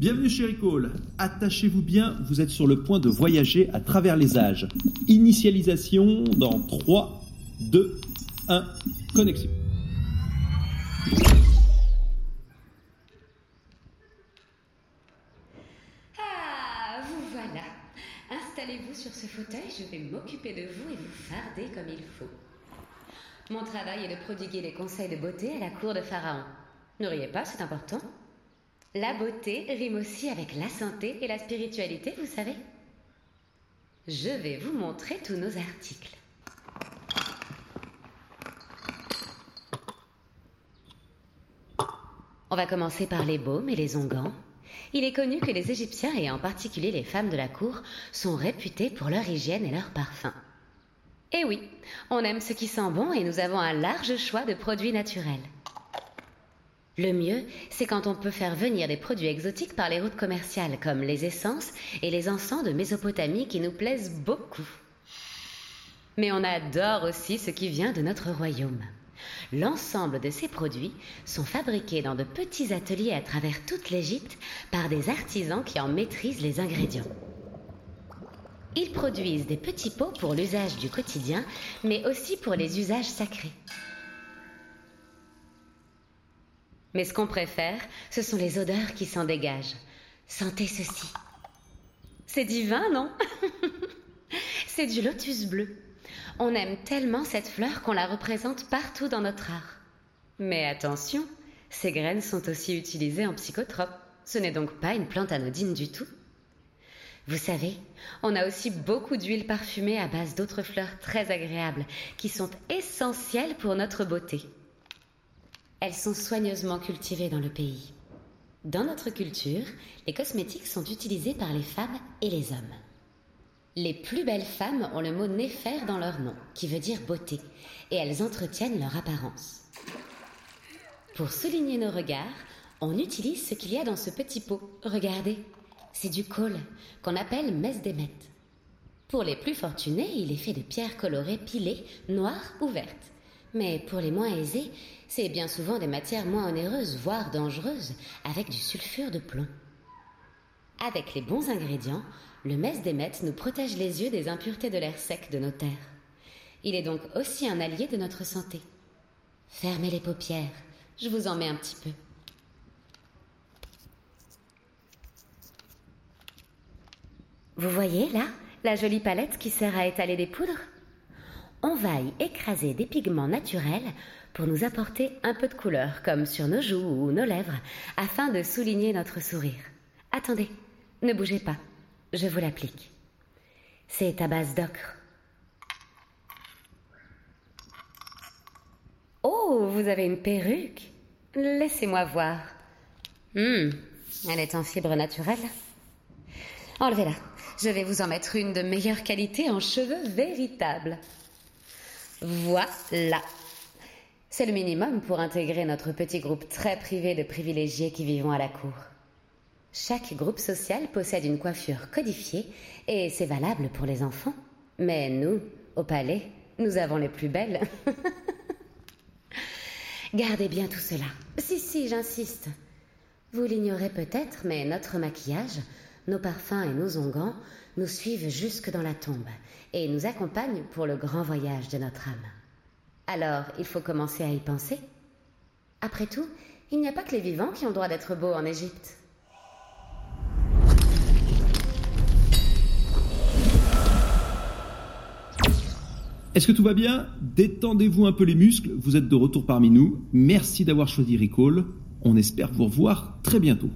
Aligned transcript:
Bienvenue 0.00 0.30
chez 0.30 0.46
Recall. 0.46 0.92
Attachez-vous 1.18 1.82
bien, 1.82 2.16
vous 2.22 2.40
êtes 2.40 2.48
sur 2.48 2.66
le 2.66 2.82
point 2.82 3.00
de 3.00 3.10
voyager 3.10 3.68
à 3.74 3.80
travers 3.80 4.16
les 4.16 4.38
âges. 4.38 4.66
Initialisation 5.08 6.24
dans 6.24 6.58
3, 6.58 7.20
2, 7.60 8.00
1, 8.48 8.64
connexion. 9.14 9.50
Ah, 16.16 17.02
vous 17.06 17.22
voilà. 17.30 17.60
Installez-vous 18.30 18.94
sur 18.94 19.12
ce 19.12 19.26
fauteuil, 19.26 19.68
je 19.68 19.84
vais 19.94 20.02
m'occuper 20.10 20.54
de 20.54 20.62
vous 20.62 20.94
et 20.94 20.96
vous 20.96 21.12
farder 21.28 21.70
comme 21.74 21.92
il 21.92 22.02
faut. 22.18 23.52
Mon 23.52 23.64
travail 23.64 24.06
est 24.06 24.16
de 24.16 24.22
prodiguer 24.24 24.62
des 24.62 24.72
conseils 24.72 25.10
de 25.10 25.16
beauté 25.16 25.56
à 25.56 25.58
la 25.58 25.68
cour 25.68 25.92
de 25.92 26.00
Pharaon. 26.00 26.44
Ne 27.00 27.06
riez 27.06 27.28
pas, 27.28 27.44
c'est 27.44 27.62
important. 27.62 28.00
La 28.96 29.14
beauté 29.14 29.66
rime 29.68 29.94
aussi 29.94 30.28
avec 30.30 30.56
la 30.56 30.68
santé 30.68 31.16
et 31.22 31.28
la 31.28 31.38
spiritualité, 31.38 32.12
vous 32.18 32.26
savez. 32.26 32.56
Je 34.08 34.30
vais 34.30 34.56
vous 34.56 34.72
montrer 34.72 35.18
tous 35.24 35.36
nos 35.36 35.56
articles. 35.56 36.16
On 42.50 42.56
va 42.56 42.66
commencer 42.66 43.06
par 43.06 43.24
les 43.24 43.38
baumes 43.38 43.68
et 43.68 43.76
les 43.76 43.94
onguents. 43.94 44.32
Il 44.92 45.04
est 45.04 45.12
connu 45.12 45.38
que 45.38 45.52
les 45.52 45.70
Égyptiens, 45.70 46.16
et 46.16 46.28
en 46.28 46.40
particulier 46.40 46.90
les 46.90 47.04
femmes 47.04 47.28
de 47.28 47.36
la 47.36 47.46
cour, 47.46 47.84
sont 48.10 48.34
réputés 48.34 48.90
pour 48.90 49.08
leur 49.08 49.28
hygiène 49.28 49.64
et 49.64 49.70
leur 49.70 49.92
parfum. 49.92 50.34
Eh 51.30 51.44
oui, 51.44 51.62
on 52.10 52.24
aime 52.24 52.40
ce 52.40 52.54
qui 52.54 52.66
sent 52.66 52.90
bon 52.90 53.12
et 53.12 53.22
nous 53.22 53.38
avons 53.38 53.60
un 53.60 53.72
large 53.72 54.16
choix 54.16 54.44
de 54.44 54.54
produits 54.54 54.92
naturels. 54.92 55.38
Le 57.00 57.14
mieux, 57.14 57.44
c'est 57.70 57.86
quand 57.86 58.06
on 58.06 58.14
peut 58.14 58.30
faire 58.30 58.54
venir 58.54 58.86
des 58.86 58.98
produits 58.98 59.28
exotiques 59.28 59.74
par 59.74 59.88
les 59.88 60.02
routes 60.02 60.16
commerciales, 60.16 60.78
comme 60.78 61.00
les 61.00 61.24
essences 61.24 61.70
et 62.02 62.10
les 62.10 62.28
encens 62.28 62.62
de 62.62 62.72
Mésopotamie 62.72 63.48
qui 63.48 63.58
nous 63.58 63.70
plaisent 63.70 64.10
beaucoup. 64.10 64.68
Mais 66.18 66.30
on 66.30 66.44
adore 66.44 67.04
aussi 67.04 67.38
ce 67.38 67.50
qui 67.50 67.70
vient 67.70 67.92
de 67.92 68.02
notre 68.02 68.30
royaume. 68.30 68.82
L'ensemble 69.50 70.20
de 70.20 70.28
ces 70.28 70.46
produits 70.46 70.92
sont 71.24 71.44
fabriqués 71.44 72.02
dans 72.02 72.14
de 72.14 72.24
petits 72.24 72.74
ateliers 72.74 73.14
à 73.14 73.22
travers 73.22 73.64
toute 73.64 73.88
l'Égypte 73.88 74.36
par 74.70 74.90
des 74.90 75.08
artisans 75.08 75.64
qui 75.64 75.80
en 75.80 75.88
maîtrisent 75.88 76.42
les 76.42 76.60
ingrédients. 76.60 77.08
Ils 78.76 78.92
produisent 78.92 79.46
des 79.46 79.56
petits 79.56 79.88
pots 79.88 80.12
pour 80.20 80.34
l'usage 80.34 80.76
du 80.76 80.90
quotidien, 80.90 81.46
mais 81.82 82.04
aussi 82.06 82.36
pour 82.36 82.56
les 82.56 82.78
usages 82.78 83.08
sacrés. 83.08 83.52
Mais 86.94 87.04
ce 87.04 87.14
qu'on 87.14 87.26
préfère, 87.26 87.80
ce 88.10 88.22
sont 88.22 88.36
les 88.36 88.58
odeurs 88.58 88.94
qui 88.94 89.06
s'en 89.06 89.24
dégagent. 89.24 89.76
Sentez 90.26 90.66
ceci. 90.66 91.12
C'est 92.26 92.44
divin, 92.44 92.88
non? 92.92 93.10
C'est 94.66 94.86
du 94.86 95.02
lotus 95.02 95.46
bleu. 95.46 95.76
On 96.38 96.54
aime 96.54 96.76
tellement 96.84 97.24
cette 97.24 97.48
fleur 97.48 97.82
qu'on 97.82 97.92
la 97.92 98.06
représente 98.06 98.68
partout 98.70 99.08
dans 99.08 99.20
notre 99.20 99.50
art. 99.50 99.76
Mais 100.38 100.66
attention, 100.66 101.26
ces 101.68 101.92
graines 101.92 102.22
sont 102.22 102.48
aussi 102.48 102.78
utilisées 102.78 103.26
en 103.26 103.34
psychotrope. 103.34 103.90
Ce 104.24 104.38
n'est 104.38 104.52
donc 104.52 104.72
pas 104.80 104.94
une 104.94 105.06
plante 105.06 105.32
anodine 105.32 105.74
du 105.74 105.90
tout. 105.90 106.06
Vous 107.26 107.36
savez, 107.36 107.76
on 108.22 108.34
a 108.34 108.46
aussi 108.46 108.70
beaucoup 108.70 109.16
d'huiles 109.16 109.46
parfumées 109.46 109.98
à 109.98 110.08
base 110.08 110.34
d'autres 110.34 110.62
fleurs 110.62 110.98
très 111.00 111.30
agréables 111.30 111.84
qui 112.16 112.28
sont 112.28 112.50
essentielles 112.68 113.54
pour 113.56 113.74
notre 113.74 114.04
beauté. 114.04 114.42
Elles 115.80 115.94
sont 115.94 116.12
soigneusement 116.12 116.78
cultivées 116.78 117.30
dans 117.30 117.38
le 117.38 117.48
pays. 117.48 117.94
Dans 118.64 118.84
notre 118.84 119.08
culture, 119.08 119.64
les 120.06 120.12
cosmétiques 120.12 120.66
sont 120.66 120.84
utilisés 120.84 121.32
par 121.32 121.50
les 121.54 121.62
femmes 121.62 121.98
et 122.20 122.28
les 122.28 122.52
hommes. 122.52 122.74
Les 123.76 123.94
plus 123.94 124.24
belles 124.24 124.42
femmes 124.42 124.90
ont 124.92 125.00
le 125.00 125.12
mot 125.12 125.26
néphère 125.26 125.86
dans 125.86 125.96
leur 125.96 126.20
nom, 126.20 126.34
qui 126.52 126.68
veut 126.68 126.80
dire 126.80 127.00
beauté, 127.06 127.40
et 127.90 127.96
elles 127.96 128.22
entretiennent 128.22 128.78
leur 128.78 128.94
apparence. 128.94 129.62
Pour 131.14 131.32
souligner 131.32 131.78
nos 131.78 131.90
regards, 131.90 132.26
on 132.82 132.98
utilise 132.98 133.46
ce 133.46 133.54
qu'il 133.54 133.72
y 133.72 133.78
a 133.78 133.84
dans 133.84 133.96
ce 133.96 134.10
petit 134.10 134.40
pot. 134.40 134.60
Regardez, 134.84 135.38
c'est 135.94 136.10
du 136.10 136.24
col, 136.24 136.58
qu'on 137.00 137.16
appelle 137.16 137.54
mesdemet. 137.54 138.10
Pour 139.08 139.22
les 139.22 139.36
plus 139.36 139.54
fortunés, 139.54 140.10
il 140.14 140.30
est 140.30 140.36
fait 140.36 140.52
de 140.52 140.60
pierres 140.60 140.98
colorées 140.98 141.38
pilées, 141.38 141.86
noires 142.10 142.52
ou 142.60 142.68
vertes. 142.68 143.12
Mais 143.54 143.80
pour 143.80 144.00
les 144.00 144.10
moins 144.10 144.34
aisés, 144.34 144.70
c'est 145.08 145.28
bien 145.28 145.48
souvent 145.48 145.78
des 145.78 145.86
matières 145.86 146.26
moins 146.26 146.48
onéreuses, 146.48 146.96
voire 146.96 147.30
dangereuses, 147.30 147.94
avec 148.24 148.48
du 148.48 148.56
sulfure 148.56 149.10
de 149.10 149.18
plomb. 149.18 149.48
Avec 150.86 151.14
les 151.14 151.20
bons 151.20 151.50
ingrédients, 151.50 152.02
le 152.44 152.56
mesdemet 152.56 153.12
nous 153.22 153.32
protège 153.32 153.76
les 153.76 154.02
yeux 154.02 154.10
des 154.10 154.28
impuretés 154.28 154.70
de 154.70 154.78
l'air 154.78 154.98
sec 154.98 155.30
de 155.30 155.38
nos 155.38 155.50
terres. 155.50 155.70
Il 156.62 156.74
est 156.74 156.82
donc 156.82 157.00
aussi 157.16 157.48
un 157.48 157.60
allié 157.60 157.86
de 157.86 157.96
notre 157.96 158.24
santé. 158.24 158.60
Fermez 159.48 159.90
les 159.90 160.00
paupières, 160.00 160.50
je 160.98 161.08
vous 161.08 161.26
en 161.26 161.34
mets 161.34 161.48
un 161.48 161.56
petit 161.56 161.76
peu. 161.82 161.90
Vous 167.56 167.70
voyez 167.70 168.08
là 168.10 168.26
la 168.64 168.76
jolie 168.76 169.00
palette 169.00 169.38
qui 169.38 169.50
sert 169.50 169.76
à 169.76 169.86
étaler 169.86 170.16
des 170.16 170.26
poudres? 170.26 170.52
On 171.62 171.74
va 171.74 172.00
y 172.00 172.12
écraser 172.24 172.72
des 172.72 172.86
pigments 172.86 173.28
naturels 173.28 173.92
pour 174.32 174.46
nous 174.46 174.64
apporter 174.64 175.10
un 175.22 175.34
peu 175.34 175.46
de 175.46 175.54
couleur, 175.54 176.02
comme 176.02 176.24
sur 176.24 176.48
nos 176.48 176.62
joues 176.62 176.78
ou 176.78 177.12
nos 177.12 177.24
lèvres, 177.24 177.58
afin 177.96 178.28
de 178.28 178.42
souligner 178.42 178.92
notre 178.92 179.20
sourire. 179.22 179.62
Attendez, 180.12 180.48
ne 181.02 181.12
bougez 181.12 181.38
pas, 181.38 181.56
je 182.12 182.26
vous 182.26 182.40
l'applique. 182.40 182.90
C'est 183.88 184.22
à 184.22 184.28
base 184.28 184.54
d'ocre. 184.54 184.96
Oh, 189.22 189.68
vous 189.70 189.88
avez 189.88 190.04
une 190.04 190.22
perruque 190.22 190.90
Laissez-moi 191.34 192.06
voir. 192.06 192.40
Hum, 193.36 193.70
elle 194.28 194.40
est 194.40 194.54
en 194.54 194.64
fibre 194.64 194.94
naturelle. 194.96 195.38
Enlevez-la. 196.80 197.14
Je 197.62 197.68
vais 197.68 197.84
vous 197.84 198.00
en 198.00 198.08
mettre 198.08 198.36
une 198.36 198.52
de 198.52 198.62
meilleure 198.62 199.02
qualité 199.02 199.50
en 199.50 199.60
cheveux 199.60 200.08
véritables. 200.08 200.98
Voilà. 202.22 203.22
C'est 204.28 204.46
le 204.46 204.52
minimum 204.52 205.00
pour 205.00 205.20
intégrer 205.20 205.64
notre 205.64 205.92
petit 205.92 206.20
groupe 206.20 206.48
très 206.48 206.78
privé 206.78 207.14
de 207.14 207.22
privilégiés 207.22 207.90
qui 207.90 208.04
vivons 208.04 208.30
à 208.30 208.38
la 208.38 208.48
cour. 208.48 208.74
Chaque 209.72 210.14
groupe 210.14 210.38
social 210.38 210.88
possède 210.92 211.24
une 211.24 211.38
coiffure 211.38 211.90
codifiée 211.90 212.46
et 212.88 213.10
c'est 213.10 213.26
valable 213.26 213.70
pour 213.70 213.86
les 213.86 214.02
enfants. 214.02 214.34
Mais 214.78 215.08
nous, 215.08 215.40
au 215.76 215.84
palais, 215.84 216.22
nous 216.58 216.76
avons 216.76 216.96
les 216.96 217.08
plus 217.08 217.28
belles. 217.28 217.60
Gardez 220.14 220.48
bien 220.48 220.66
tout 220.66 220.80
cela. 220.80 221.04
Si, 221.38 221.58
si, 221.58 221.88
j'insiste. 221.88 222.48
Vous 223.32 223.44
l'ignorez 223.44 223.90
peut-être, 223.90 224.40
mais 224.44 224.64
notre 224.64 224.98
maquillage, 224.98 225.60
nos 226.10 226.18
parfums 226.18 226.64
et 226.64 226.74
nos 226.74 226.98
onguents 226.98 227.34
nous 227.76 227.86
suivent 227.86 228.28
jusque 228.28 228.70
dans 228.70 228.82
la 228.82 228.94
tombe 228.94 229.28
et 229.72 229.88
nous 229.88 230.06
accompagnent 230.06 230.64
pour 230.72 230.86
le 230.86 230.96
grand 230.96 231.22
voyage 231.22 231.68
de 231.68 231.78
notre 231.78 232.08
âme. 232.08 232.14
Alors, 233.06 233.44
il 233.58 233.64
faut 233.64 233.80
commencer 233.80 234.24
à 234.24 234.28
y 234.28 234.38
penser. 234.38 234.78
Après 235.80 236.06
tout, 236.06 236.26
il 236.72 236.80
n'y 236.80 236.88
a 236.88 236.92
pas 236.92 237.04
que 237.04 237.12
les 237.12 237.20
vivants 237.20 237.52
qui 237.52 237.64
ont 237.64 237.70
droit 237.70 237.88
d'être 237.88 238.14
beaux 238.16 238.32
en 238.32 238.44
Égypte. 238.44 238.96
Est-ce 246.34 246.46
que 246.46 246.52
tout 246.52 246.62
va 246.62 246.74
bien? 246.74 247.08
Détendez-vous 247.20 248.06
un 248.06 248.12
peu 248.12 248.24
les 248.24 248.36
muscles, 248.36 248.70
vous 248.76 248.96
êtes 248.96 249.08
de 249.08 249.16
retour 249.16 249.46
parmi 249.46 249.70
nous. 249.70 250.04
Merci 250.12 250.64
d'avoir 250.64 250.88
choisi 250.88 251.16
Recall. 251.16 251.64
On 252.02 252.16
espère 252.16 252.52
vous 252.52 252.64
revoir 252.64 253.18
très 253.22 253.40
bientôt. 253.40 253.70